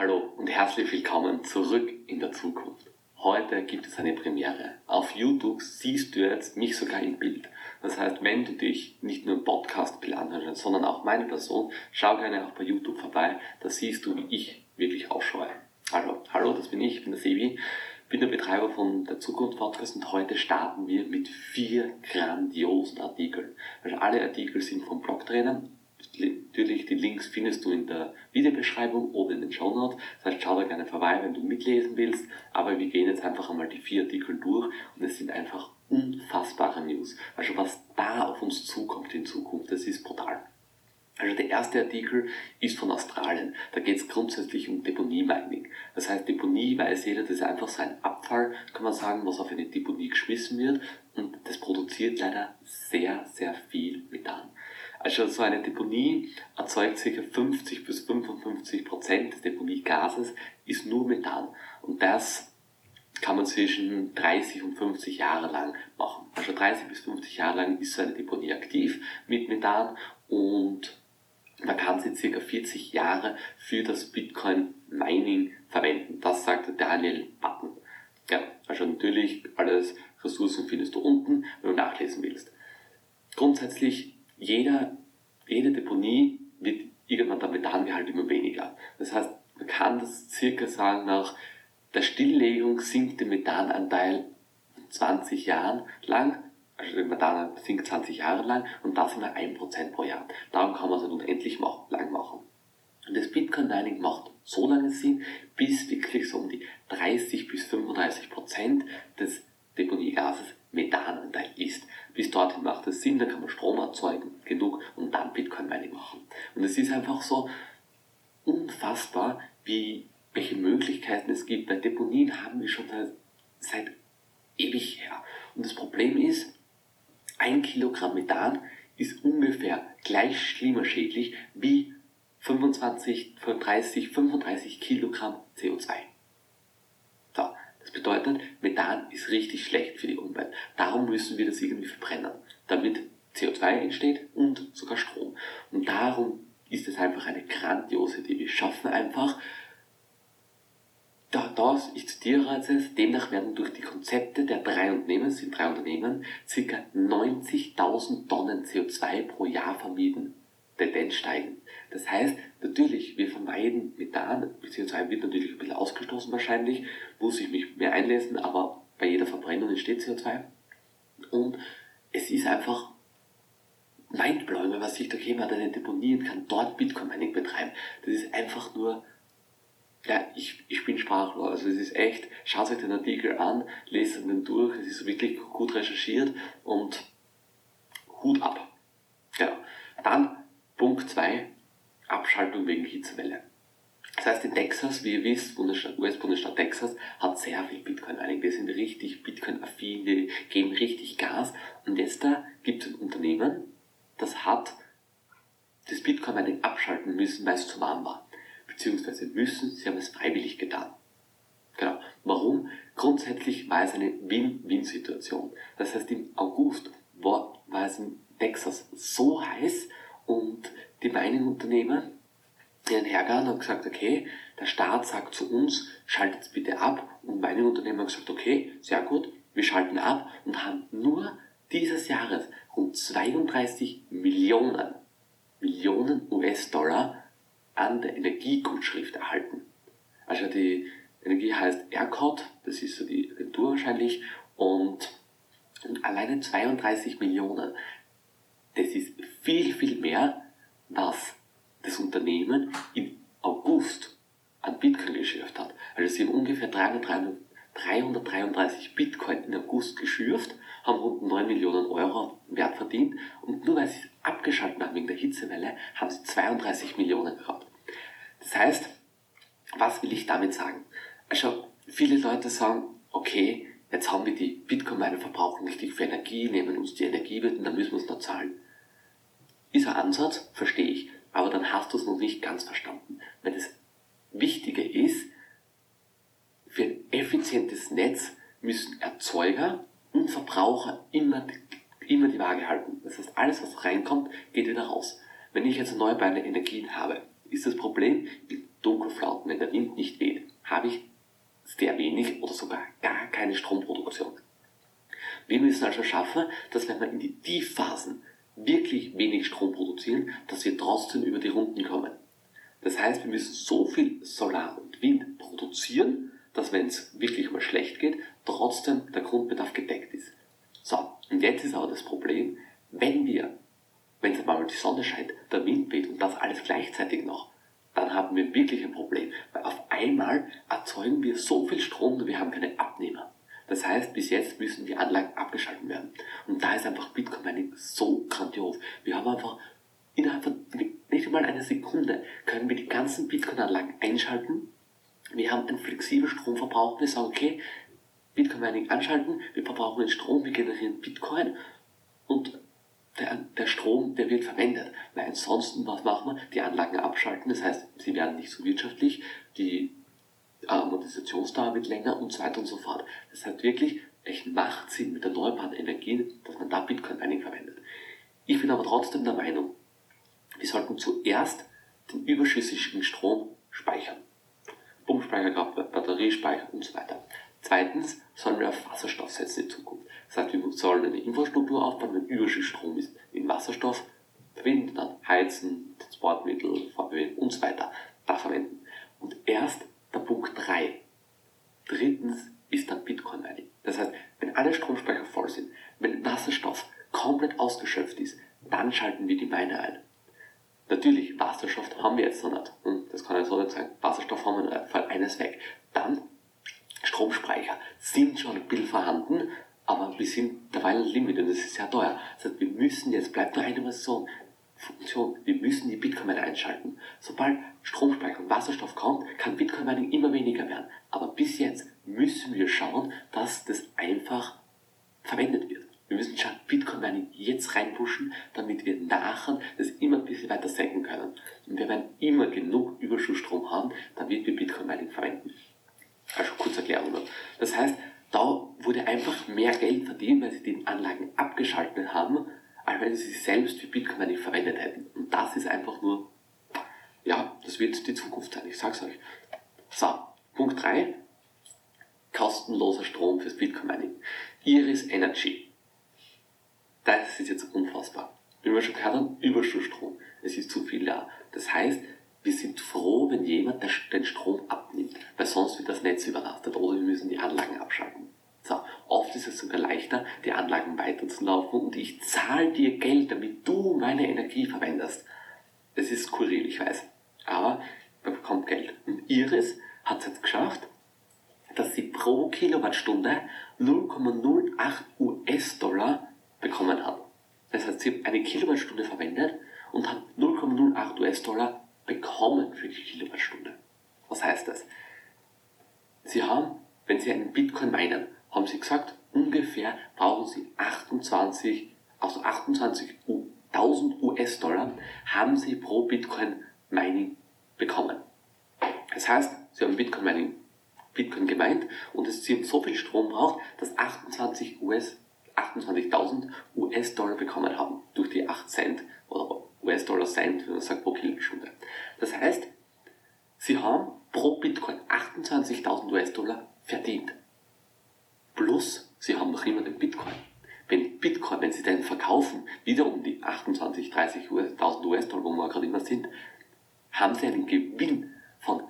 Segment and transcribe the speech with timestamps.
[0.00, 2.86] Hallo und herzlich willkommen zurück in der Zukunft.
[3.18, 4.76] Heute gibt es eine Premiere.
[4.86, 7.50] Auf YouTube siehst du jetzt mich sogar im Bild.
[7.82, 12.16] Das heißt, wenn du dich nicht nur im Podcast-Bild anhörst, sondern auch meine Person, schau
[12.16, 13.38] gerne auch bei YouTube vorbei.
[13.60, 15.48] Da siehst du, wie ich wirklich ausschaue.
[15.92, 17.58] Also, hallo, das bin ich, bin der Sevi,
[18.08, 23.54] bin der Betreiber von der Zukunft Podcast und heute starten wir mit vier grandiosen Artikeln.
[23.84, 25.78] Also alle Artikel sind vom Blog drinnen,
[26.18, 29.98] Natürlich, die Links findest du in der Videobeschreibung oder in den Show Notes.
[30.16, 32.26] Das heißt, schau da gerne vorbei, wenn du mitlesen willst.
[32.52, 36.84] Aber wir gehen jetzt einfach einmal die vier Artikel durch und es sind einfach unfassbare
[36.84, 37.16] News.
[37.36, 40.42] Also was da auf uns zukommt in Zukunft, das ist brutal.
[41.20, 42.28] Also der erste Artikel
[42.60, 43.54] ist von Australien.
[43.72, 45.68] Da geht es grundsätzlich um Deponie-Mining.
[45.94, 49.38] Das heißt, Deponie weiß jeder, das ist einfach so ein Abfall, kann man sagen, was
[49.38, 50.80] auf eine Deponie geschmissen wird.
[51.14, 54.48] Und das produziert leider sehr, sehr viel Methan.
[55.02, 57.22] Also so eine Deponie erzeugt ca.
[57.22, 60.34] 50 bis 55 Prozent des Deponiegases,
[60.66, 61.48] ist nur Methan.
[61.80, 62.52] Und das
[63.22, 66.26] kann man zwischen 30 und 50 Jahre lang machen.
[66.34, 69.96] Also 30 bis 50 Jahre lang ist so eine Deponie aktiv mit Methan
[70.28, 70.98] und
[71.64, 76.20] man kann sie circa 40 Jahre für das Bitcoin Mining verwenden.
[76.20, 77.70] Das sagt Daniel Button.
[78.30, 82.52] Ja, also natürlich alles Ressourcen findest du unten, wenn du nachlesen willst.
[83.34, 84.96] Grundsätzlich jeder,
[85.50, 88.76] jede Deponie wird irgendwann der Methangehalt immer weniger.
[88.98, 91.34] Das heißt, man kann das circa sagen, nach
[91.92, 94.24] der Stilllegung sinkt der Methananteil
[94.90, 96.42] 20 Jahren lang,
[96.76, 100.26] also der Methan sinkt 20 Jahre lang und das immer 1% pro Jahr.
[100.52, 102.40] Darum kann man es unendlich lang machen.
[103.08, 105.22] Und das Bitcoin Mining macht so lange Sinn,
[105.56, 108.82] bis wirklich so um die 30 bis 35%
[109.18, 109.42] des
[109.76, 111.86] Deponiegases Methananteil ist.
[112.14, 115.92] Bis dorthin macht es Sinn, da kann man Strom erzeugen, genug und dann Bitcoin Mining
[115.92, 116.20] machen.
[116.54, 117.48] Und es ist einfach so
[118.44, 121.68] unfassbar, wie, welche Möglichkeiten es gibt.
[121.68, 123.12] Bei Deponien haben wir schon seit,
[123.60, 123.92] seit
[124.58, 125.22] ewig her.
[125.54, 126.54] Und das Problem ist,
[127.38, 128.60] ein Kilogramm Methan
[128.96, 131.94] ist ungefähr gleich klimaschädlich wie
[132.40, 136.09] 25, 30, 35 Kilogramm CO2.
[138.02, 140.52] Bedeutet, Methan ist richtig schlecht für die Umwelt.
[140.76, 142.32] Darum müssen wir das irgendwie verbrennen,
[142.66, 143.00] damit
[143.36, 145.36] CO2 entsteht und sogar Strom.
[145.70, 146.40] Und darum
[146.70, 148.38] ist es einfach eine grandiose Idee.
[148.38, 149.38] Wir schaffen einfach,
[151.60, 155.68] das, ich zitiere jetzt, demnach werden durch die Konzepte der drei Unternehmen, es sind drei
[155.68, 156.84] Unternehmen, ca.
[156.94, 160.34] 90.000 Tonnen CO2 pro Jahr vermieden.
[160.80, 161.58] Tendenz steigen.
[161.90, 166.84] Das heißt, natürlich, wir vermeiden Methan, beziehungsweise wird natürlich ein bisschen ausgestoßen wahrscheinlich,
[167.18, 170.44] muss ich mich mehr einlesen, aber bei jeder Verbrennung entsteht CO2.
[171.30, 171.58] Und
[172.12, 172.92] es ist einfach
[174.10, 177.72] mindblowing, wenn man sich da jemand eine deponieren kann, dort Bitcoin Mining betreiben.
[178.04, 179.04] Das ist einfach nur,
[180.06, 181.48] ja, ich, ich bin sprachlos.
[181.48, 185.38] Also es ist echt, schaut euch den Artikel an, lest ihn durch, es ist wirklich
[185.38, 187.04] gut recherchiert und
[188.22, 188.66] Hut ab.
[189.38, 189.58] Ja.
[190.02, 190.39] Dann
[190.80, 191.46] Punkt 2,
[192.08, 193.42] Abschaltung wegen Hitzewelle.
[194.16, 198.40] Das heißt, in Texas, wie ihr wisst, US-Bundesstaat Texas hat sehr viel Bitcoin Mining.
[198.40, 201.52] Die sind richtig Bitcoin-affin, die geben richtig Gas.
[201.84, 203.64] Und jetzt da gibt es ein Unternehmen,
[204.16, 204.72] das hat
[205.90, 208.26] das Bitcoin Mining abschalten müssen, weil es zu warm war.
[208.66, 210.94] Beziehungsweise müssen, sie haben es freiwillig getan.
[211.76, 212.00] Genau.
[212.24, 212.70] Warum?
[212.96, 215.52] Grundsätzlich war es eine Win-Win-Situation.
[215.76, 219.90] Das heißt, im August war es in Texas so heiß,
[220.30, 220.70] und
[221.02, 222.02] die Mining-Unternehmen,
[222.88, 224.28] die hergegangen und gesagt, okay,
[224.60, 227.08] der Staat sagt zu uns, schaltet bitte ab.
[227.22, 231.36] Und Mining-Unternehmen haben gesagt, okay, sehr gut, wir schalten ab und haben nur
[231.72, 232.44] dieses Jahres
[232.76, 234.94] rund 32 Millionen,
[235.60, 237.24] Millionen US-Dollar
[237.74, 239.62] an der Energiegutschrift erhalten.
[240.26, 240.86] Also die
[241.24, 244.22] Energie heißt ERCOT, das ist so die Agentur wahrscheinlich,
[244.56, 245.12] und
[246.02, 247.74] alleine 32 Millionen
[248.74, 250.42] das ist viel, viel mehr,
[250.88, 251.34] was
[251.82, 254.16] das Unternehmen im August
[254.62, 255.74] an Bitcoin geschürft hat.
[255.94, 262.76] Also sie haben ungefähr 333 Bitcoin in August geschürft, haben rund 9 Millionen Euro Wert
[262.76, 267.38] verdient und nur weil sie es abgeschaltet haben wegen der Hitzewelle, haben sie 32 Millionen
[267.38, 267.66] gehabt.
[268.40, 268.90] Das heißt,
[269.78, 270.84] was will ich damit sagen?
[271.28, 276.78] Also viele Leute sagen, okay, jetzt haben wir die Bitcoin-Miner verbrauchen richtig viel Energie, nehmen
[276.78, 278.54] uns die Energie und dann müssen wir es noch zahlen.
[279.74, 283.20] Dieser Ansatz verstehe ich, aber dann hast du es noch nicht ganz verstanden.
[283.42, 283.70] Weil das
[284.32, 285.26] Wichtige ist,
[286.66, 291.46] für ein effizientes Netz müssen Erzeuger und Verbraucher immer,
[292.06, 293.00] immer die Waage halten.
[293.02, 295.20] Das heißt, alles, was reinkommt, geht wieder raus.
[295.52, 300.20] Wenn ich jetzt erneuerbare Energien habe, ist das Problem in Dunkelflauten, wenn der Wind nicht
[300.20, 301.09] weht, habe ich
[301.78, 304.32] sehr wenig oder sogar gar keine Stromproduktion.
[305.46, 308.22] Wir müssen also schaffen, dass wenn wir in die Tiefphasen
[308.56, 312.12] wirklich wenig Strom produzieren, dass wir trotzdem über die Runden kommen.
[312.82, 317.60] Das heißt, wir müssen so viel Solar und Wind produzieren, dass wenn es wirklich mal
[317.60, 320.32] schlecht geht, trotzdem der Grundbedarf gedeckt ist.
[320.82, 320.98] So,
[321.30, 322.58] und jetzt ist aber das Problem,
[322.90, 323.56] wenn wir,
[324.20, 327.50] wenn es mal die Sonne scheint, der Wind weht und das alles gleichzeitig noch,
[327.94, 332.26] dann haben wir wirklich ein Problem, weil auf einmal erzeugen wir so viel Strom und
[332.26, 333.32] wir haben keine Abnehmer.
[333.66, 336.12] Das heißt, bis jetzt müssen die Anlagen abgeschaltet werden.
[336.48, 338.76] Und da ist einfach Bitcoin Mining so grandios.
[339.04, 339.58] Wir haben einfach
[340.16, 340.66] innerhalb von
[341.30, 344.68] nicht einmal einer Sekunde können wir die ganzen Bitcoin-Anlagen einschalten.
[345.32, 347.00] Wir haben einen flexiblen Stromverbrauch.
[347.00, 347.60] Wir sagen, okay,
[348.34, 351.56] Bitcoin Mining anschalten, wir verbrauchen den Strom, wir generieren Bitcoin
[352.26, 352.58] und
[353.18, 354.92] der, der Strom, der wird verwendet.
[355.14, 356.42] Weil ansonsten, was machen wir?
[356.52, 359.22] Die Anlagen abschalten, das heißt, sie werden nicht so wirtschaftlich,
[359.56, 359.94] die
[360.66, 363.04] Amortisationsdauer wird länger und so weiter und so fort.
[363.30, 367.78] Das heißt wirklich, es macht Sinn mit erneuerbaren Energien, dass man da Bitcoin Mining verwendet.
[368.46, 369.74] Ich bin aber trotzdem der Meinung,
[370.60, 371.64] wir sollten zuerst
[372.12, 374.18] den überschüssigen Strom speichern.
[375.06, 377.24] Pumpspeicherkraft, Batteriespeicher und so weiter.
[377.62, 380.06] Zweitens sollen wir auf Wasserstoff setzen in Zukunft.
[380.28, 384.04] Das heißt, wir sollen eine Infrastruktur aufbauen, wenn Überschussstrom ist, in Wasserstoff
[384.54, 387.92] verwenden, dann heizen, Transportmittel, Fortbewegung und so weiter
[388.26, 388.84] da verwenden.
[389.18, 389.82] Und erst
[390.14, 391.00] der Punkt 3.
[391.86, 393.66] Drittens ist dann Bitcoin Mining.
[393.82, 398.38] Das heißt, wenn alle Stromspeicher voll sind, wenn Wasserstoff komplett ausgeschöpft ist,
[398.70, 399.98] dann schalten wir die Mine ein.
[400.90, 402.72] Natürlich, Wasserstoff haben wir jetzt noch nicht.
[402.82, 403.90] Und das kann ich so nicht sagen.
[404.00, 405.60] Wasserstoff haben wir nicht, fällt eines weg.
[405.92, 406.22] Dann
[407.04, 409.48] Stromspeicher sind schon ein bisschen vorhanden,
[409.86, 412.18] aber wir sind derweil ein Limit und das ist sehr teuer.
[412.36, 414.28] Das heißt, wir müssen jetzt, bleibt nur eine Version,
[414.74, 416.98] Funktion, wir müssen die Bitcoin-Miner einschalten.
[417.20, 420.86] Sobald Stromspeicher und Wasserstoff kommt, kann Bitcoin-Mining immer weniger werden.
[421.10, 424.58] Aber bis jetzt müssen wir schauen, dass das einfach
[425.22, 425.89] verwendet wird.
[426.10, 431.04] Wir müssen schauen, Bitcoin-Mining jetzt reinpushen, damit wir nachher das immer ein bisschen weiter senken
[431.04, 431.34] können.
[431.68, 435.54] Und wir werden immer genug Überschussstrom haben, damit wir Bitcoin-Mining verwenden.
[436.34, 437.22] Also kurz Erklärung noch.
[437.60, 437.94] Das heißt,
[438.32, 442.44] da wurde einfach mehr Geld verdient, weil sie die Anlagen abgeschaltet haben,
[442.84, 445.06] als wenn sie sich selbst für Bitcoin nicht verwendet hätten.
[445.14, 446.28] Und das ist einfach nur,
[447.22, 449.16] ja, das wird die Zukunft sein, ich sag's euch.
[449.90, 450.08] So,
[450.56, 451.14] Punkt 3.
[452.32, 454.16] Kostenloser Strom fürs Bitcoin Mining.
[454.64, 455.69] Iris Energy.
[457.10, 458.38] Das ist jetzt unfassbar.
[458.62, 460.16] Wie wir schon gehört haben, Überschussstrom.
[460.42, 461.28] Es ist zu viel da.
[461.50, 462.00] Das heißt,
[462.44, 466.98] wir sind froh, wenn jemand den Strom abnimmt, weil sonst wird das Netz überlastet oder
[466.98, 468.28] wir müssen die Anlagen abschalten.
[468.62, 473.66] So, oft ist es sogar leichter, die Anlagen weiterzulaufen und ich zahle dir Geld, damit
[473.66, 475.24] du meine Energie verwendest.
[475.96, 477.08] Das ist skurril, ich weiß.
[477.46, 477.82] Aber
[478.22, 478.94] man bekommt Geld.
[479.06, 480.86] Und Iris hat es jetzt geschafft,
[481.74, 483.40] dass sie pro Kilowattstunde
[483.80, 484.76] 0,08
[485.18, 486.28] US-Dollar
[486.60, 487.18] bekommen hat.
[487.72, 489.54] Das heißt, sie hat eine Kilowattstunde verwendet
[489.92, 493.74] und hat 0,08 US-Dollar bekommen für die Kilowattstunde.
[494.28, 494.84] Was heißt das?
[496.24, 500.72] Sie haben, wenn Sie einen Bitcoin meinen, haben Sie gesagt, ungefähr brauchen Sie
[501.20, 504.92] 28, also 28.000 US-Dollar
[505.26, 507.36] haben Sie pro Bitcoin Mining
[507.76, 508.16] bekommen.
[509.14, 510.54] Das heißt, Sie haben Bitcoin Mining,
[511.14, 515.18] Bitcoin gemeint und es, haben so viel Strom braucht, dass 28 US
[515.56, 521.12] 28.000 US-Dollar bekommen haben durch die 8 Cent oder US-Dollar Cent, wenn man sagt pro
[521.12, 521.70] Kilowattstunde.
[522.18, 522.66] Das heißt,
[523.58, 527.34] sie haben pro Bitcoin 28.000 US-Dollar verdient.
[528.54, 530.34] Plus, sie haben noch immer den Bitcoin.
[531.20, 534.50] Bitcoin, wenn sie den verkaufen, wiederum die 28, 30.000
[535.04, 536.28] US-Dollar, wo wir gerade immer sind,
[537.12, 538.82] haben sie einen Gewinn von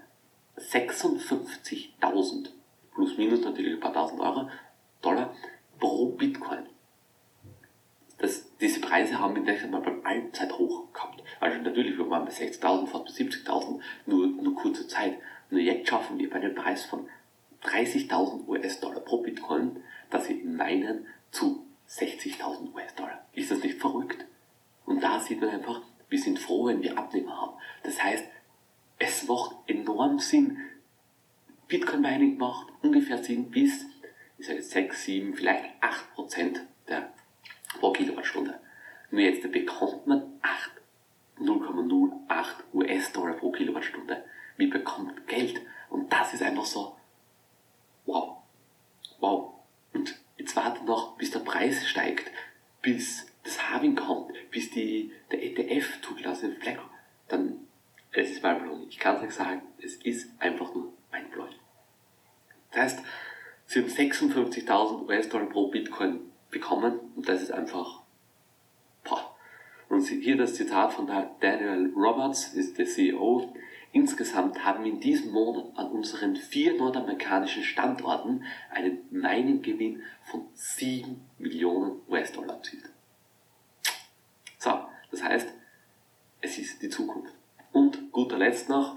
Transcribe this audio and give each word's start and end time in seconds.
56.000 0.56 2.50
plus 2.94 3.16
minus 3.16 3.40
natürlich 3.40 3.75
ein 3.75 3.80
paar 3.80 3.92
tausend 3.92 4.20
Euro, 4.20 4.49
Dollar 5.00 5.34
pro 5.78 6.10
Bitcoin. 6.10 6.66
Das, 8.18 8.44
diese 8.58 8.80
Preise 8.80 9.18
haben 9.18 9.34
wir 9.34 9.42
letztes 9.42 9.70
Mal 9.70 9.80
beim 9.80 10.04
Allzeithoch 10.04 10.92
gehabt. 10.92 11.22
Also 11.40 11.58
natürlich, 11.58 11.96
wir 11.96 12.10
waren 12.10 12.26
bei 12.26 12.32
60.000, 12.32 12.87
fast 12.87 13.04
bei 13.06 13.10
70.000, 13.12 13.80
nur, 14.04 14.26
nur 14.26 14.54
kurze 14.54 14.87
Zeit. 14.87 15.18
Nur 15.49 15.60
jetzt 15.60 15.88
schaffen 15.88 16.18
wir 16.18 16.28
bei 16.28 16.37
einem 16.37 16.54
Preis 16.54 16.84
von 16.84 17.08
30.000 17.64 18.46
US-Dollar 18.46 19.00
pro 19.00 19.22
Bitcoin, 19.22 19.82
dass 20.10 20.28
wir 20.28 20.37
meinen 20.44 21.06
zu 21.30 21.66
60.000 21.90 22.73
US-Dollar. 22.73 23.26
Ist 23.32 23.50
das 23.50 23.62
nicht 23.62 23.80
verrückt? 23.80 24.25
Und 24.87 25.02
da 25.02 25.20
sieht 25.20 25.40
man 25.40 25.50
einfach, 25.50 25.82
wir 26.09 26.18
sind 26.18 26.38
froh, 26.38 26.66
wenn 26.66 26.82
wir 26.82 26.97
Abnehmer 26.97 27.40
haben. 27.40 27.56
Das 27.82 28.02
heißt, 28.02 28.25
es 28.99 29.26
macht 29.26 29.56
enorm 29.66 30.18
Sinn. 30.18 30.59
Bitcoin 31.68 32.00
Mining 32.00 32.38
macht 32.38 32.68
ungefähr 32.82 33.23
Sinn 33.23 33.50
bis, 33.50 33.87
ich 34.38 34.47
sage 34.47 34.62
6, 34.62 35.04
7, 35.04 35.35
vielleicht 35.35 35.64
8 35.80 36.14
Prozent 36.14 36.61
der 36.88 37.12
pro 37.78 37.92
Kilowattstunde. 37.92 38.61
Nur 39.11 39.20
jetzt 39.20 39.50
bekommt 39.50 40.06
man 40.06 40.40
0,08 41.40 42.47
US-Dollar 42.75 43.35
pro 43.35 43.50
Kilowattstunde. 43.50 44.25
Wie 44.56 44.66
bekommt 44.66 45.26
Geld? 45.26 45.61
Und 45.88 46.12
das 46.12 46.35
ist 46.35 46.42
einfach 46.42 46.66
so, 46.66 46.97
wow, 48.06 48.42
wow. 49.20 49.54
Und 49.94 50.20
Jetzt 50.40 50.56
wartet 50.56 50.87
noch, 50.87 51.18
bis 51.18 51.30
der 51.32 51.40
Preis 51.40 51.87
steigt, 51.87 52.30
bis 52.80 53.26
das 53.44 53.70
Halving 53.70 53.94
kommt, 53.94 54.32
bis 54.50 54.70
die, 54.70 55.12
der 55.30 55.44
ETF 55.44 56.00
zugelassen 56.00 56.56
wird. 56.64 56.78
Dann, 57.28 57.59
es 58.12 58.30
ist 58.30 58.40
Blog. 58.40 58.87
Ich 58.88 58.99
kann 58.99 59.16
es 59.16 59.23
euch 59.23 59.35
sagen, 59.35 59.61
es 59.82 59.97
ist 59.97 60.30
einfach 60.38 60.75
nur 60.75 60.94
mein 61.12 61.28
Blog. 61.28 61.50
Das 62.70 62.80
heißt, 62.80 62.99
sie 63.66 63.80
haben 63.80 63.90
56.000 63.90 65.09
US-Dollar 65.09 65.47
pro 65.50 65.68
Bitcoin 65.68 66.20
bekommen 66.50 66.99
und 67.16 67.28
das 67.28 67.42
ist 67.42 67.52
einfach, 67.52 68.00
boah. 69.04 69.37
Und 69.90 70.06
hier 70.09 70.38
das 70.38 70.54
Zitat 70.54 70.94
von 70.94 71.06
Daniel 71.40 71.92
Roberts, 71.94 72.54
ist 72.54 72.78
der 72.78 72.87
CEO 72.87 73.52
Insgesamt 73.92 74.64
haben 74.64 74.85
wir 74.85 74.92
in 74.92 75.00
diesem 75.00 75.32
Monat 75.32 75.76
an 75.76 75.90
unseren 75.90 76.37
vier 76.37 76.76
nordamerikanischen 76.76 77.64
Standorten 77.64 78.44
einen 78.70 78.99
Mining-Gewinn 79.11 80.02
von 80.23 80.47
7 80.54 81.20
Millionen 81.38 82.00
US-Dollar 82.09 82.56
erzielt. 82.56 82.88
So, 84.59 84.78
das 85.11 85.23
heißt, 85.25 85.49
es 86.40 86.59
ist 86.59 86.82
die 86.82 86.88
Zukunft. 86.88 87.35
Und 87.73 88.12
guter 88.12 88.38
Letzt 88.38 88.68
noch, 88.68 88.97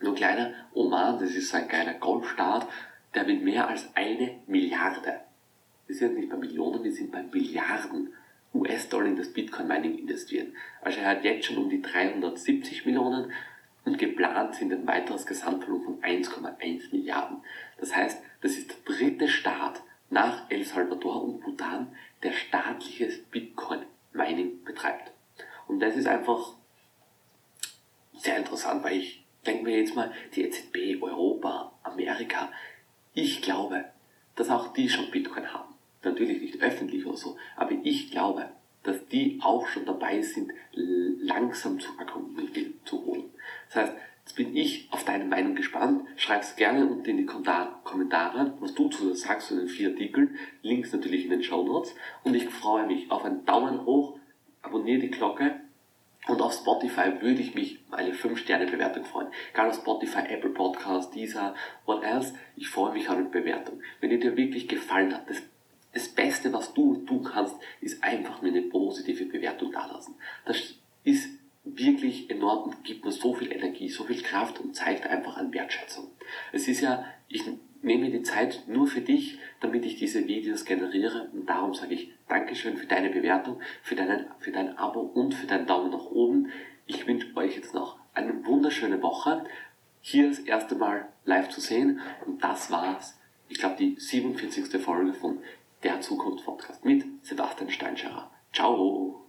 nur 0.00 0.14
kleiner, 0.14 0.52
Oman, 0.74 1.18
das 1.18 1.30
ist 1.30 1.50
so 1.50 1.56
ein 1.56 1.68
geiler 1.68 1.94
Golfstaat, 1.94 2.66
der 3.14 3.26
will 3.26 3.38
mehr 3.40 3.68
als 3.68 3.88
eine 3.94 4.40
Milliarde. 4.46 5.20
Wir 5.86 5.94
sind 5.94 6.16
nicht 6.16 6.28
bei 6.28 6.36
Millionen, 6.36 6.82
wir 6.82 6.92
sind 6.92 7.12
bei 7.12 7.22
Milliarden 7.22 8.12
US-Dollar 8.54 9.06
in 9.06 9.16
das 9.16 9.32
Bitcoin-Mining 9.32 9.98
investieren. 9.98 10.54
Also 10.82 11.00
er 11.00 11.10
hat 11.10 11.24
jetzt 11.24 11.46
schon 11.46 11.58
um 11.58 11.70
die 11.70 11.82
370 11.82 12.86
Millionen 12.86 13.32
und 13.88 13.98
geplant 13.98 14.54
sind 14.54 14.70
ein 14.70 14.86
weiteres 14.86 15.24
Gesamtvolumen 15.24 15.82
von 15.82 16.02
1,1 16.02 16.92
Milliarden. 16.92 17.38
Das 17.78 17.96
heißt, 17.96 18.22
das 18.42 18.52
ist 18.52 18.70
der 18.70 18.94
dritte 18.94 19.28
Staat 19.28 19.82
nach 20.10 20.50
El 20.50 20.62
Salvador 20.62 21.24
und 21.24 21.40
Bhutan, 21.40 21.96
der 22.22 22.32
staatliches 22.32 23.22
Bitcoin-Mining 23.30 24.62
betreibt. 24.64 25.10
Und 25.68 25.80
das 25.80 25.96
ist 25.96 26.06
einfach 26.06 26.52
sehr 28.12 28.36
interessant, 28.36 28.84
weil 28.84 28.98
ich 28.98 29.24
denke 29.46 29.64
mir 29.64 29.78
jetzt 29.78 29.96
mal, 29.96 30.12
die 30.34 30.42
EZB, 30.42 31.02
Europa, 31.02 31.72
Amerika, 31.82 32.52
ich 33.14 33.40
glaube, 33.40 33.86
dass 34.36 34.50
auch 34.50 34.74
die 34.74 34.90
schon 34.90 35.10
Bitcoin 35.10 35.50
haben. 35.54 35.74
Natürlich 36.02 36.42
nicht 36.42 36.60
öffentlich 36.60 37.06
oder 37.06 37.16
so, 37.16 37.38
aber 37.56 37.72
ich 37.84 38.10
glaube, 38.10 38.50
dass 38.88 39.06
die 39.08 39.38
auch 39.42 39.66
schon 39.66 39.84
dabei 39.84 40.20
sind, 40.22 40.52
langsam 40.72 41.78
zu 41.78 41.90
Akkumittel 41.98 42.74
zu 42.84 43.04
holen. 43.04 43.24
Das 43.68 43.76
heißt, 43.76 43.92
jetzt 44.24 44.36
bin 44.36 44.56
ich 44.56 44.88
auf 44.90 45.04
deine 45.04 45.24
Meinung 45.24 45.54
gespannt. 45.54 46.02
Schreib 46.16 46.42
es 46.42 46.56
gerne 46.56 46.86
unten 46.86 47.08
in 47.08 47.18
die 47.18 47.26
Kommentare, 47.26 48.54
was 48.60 48.74
du 48.74 48.88
zu 48.88 49.14
sagst 49.14 49.48
zu 49.48 49.56
den 49.56 49.68
vier 49.68 49.90
Artikeln. 49.90 50.36
Links 50.62 50.92
natürlich 50.92 51.24
in 51.24 51.30
den 51.30 51.42
Show 51.42 51.64
Notes. 51.64 51.94
Und 52.24 52.34
ich 52.34 52.48
freue 52.48 52.86
mich 52.86 53.10
auf 53.10 53.24
einen 53.24 53.44
Daumen 53.44 53.84
hoch, 53.84 54.18
abonniere 54.62 55.00
die 55.00 55.10
Glocke 55.10 55.60
und 56.28 56.42
auf 56.42 56.52
Spotify 56.52 57.20
würde 57.20 57.40
ich 57.40 57.54
mich 57.54 57.78
eine 57.90 58.12
5-Sterne-Bewertung 58.12 59.04
freuen. 59.04 59.28
Egal 59.52 59.70
auf 59.70 59.76
Spotify, 59.76 60.20
Apple 60.28 60.50
Podcast, 60.50 61.14
dieser, 61.14 61.54
what 61.86 62.04
else. 62.04 62.34
Ich 62.54 62.68
freue 62.68 62.92
mich 62.92 63.08
auf 63.08 63.16
eine 63.16 63.24
Bewertung. 63.24 63.80
Wenn 64.00 64.10
dir 64.10 64.36
wirklich 64.36 64.68
gefallen 64.68 65.14
hat, 65.14 65.28
das, 65.30 65.42
das 65.98 66.08
Beste, 66.08 66.52
was 66.52 66.74
du 66.74 66.96
tun 67.06 67.24
kannst, 67.24 67.56
ist 67.80 68.02
einfach 68.04 68.40
mir 68.40 68.48
eine 68.48 68.62
positive 68.62 69.24
Bewertung 69.24 69.72
dalassen. 69.72 70.14
Das 70.44 70.74
ist 71.04 71.28
wirklich 71.64 72.30
enorm 72.30 72.70
und 72.70 72.84
gibt 72.84 73.04
mir 73.04 73.12
so 73.12 73.34
viel 73.34 73.52
Energie, 73.52 73.88
so 73.88 74.04
viel 74.04 74.22
Kraft 74.22 74.60
und 74.60 74.74
zeigt 74.74 75.06
einfach 75.06 75.36
an 75.36 75.52
Wertschätzung. 75.52 76.08
Es 76.52 76.68
ist 76.68 76.80
ja, 76.80 77.04
ich 77.28 77.42
nehme 77.82 78.10
die 78.10 78.22
Zeit 78.22 78.62
nur 78.66 78.86
für 78.86 79.00
dich, 79.00 79.38
damit 79.60 79.84
ich 79.84 79.96
diese 79.96 80.26
Videos 80.26 80.64
generiere. 80.64 81.28
Und 81.32 81.48
darum 81.48 81.74
sage 81.74 81.94
ich 81.94 82.12
Dankeschön 82.28 82.76
für 82.76 82.86
deine 82.86 83.10
Bewertung, 83.10 83.60
für, 83.82 83.96
deinen, 83.96 84.26
für 84.38 84.52
dein 84.52 84.78
Abo 84.78 85.00
und 85.00 85.34
für 85.34 85.46
deinen 85.46 85.66
Daumen 85.66 85.90
nach 85.90 86.06
oben. 86.06 86.50
Ich 86.86 87.06
wünsche 87.06 87.36
euch 87.36 87.56
jetzt 87.56 87.74
noch 87.74 87.98
eine 88.14 88.46
wunderschöne 88.46 89.02
Woche. 89.02 89.44
Hier 90.00 90.28
das 90.28 90.38
erste 90.38 90.74
Mal 90.74 91.08
live 91.24 91.48
zu 91.48 91.60
sehen. 91.60 92.00
Und 92.24 92.42
das 92.42 92.70
war's. 92.70 93.18
Ich 93.48 93.58
glaube, 93.58 93.76
die 93.76 93.96
47. 93.98 94.80
Folge 94.80 95.12
von 95.12 95.38
der 95.82 96.00
Zukunft 96.00 96.44
Podcast 96.44 96.84
mit 96.84 97.04
Sebastian 97.22 97.70
Steinscherer. 97.70 98.30
Ciao! 98.52 99.26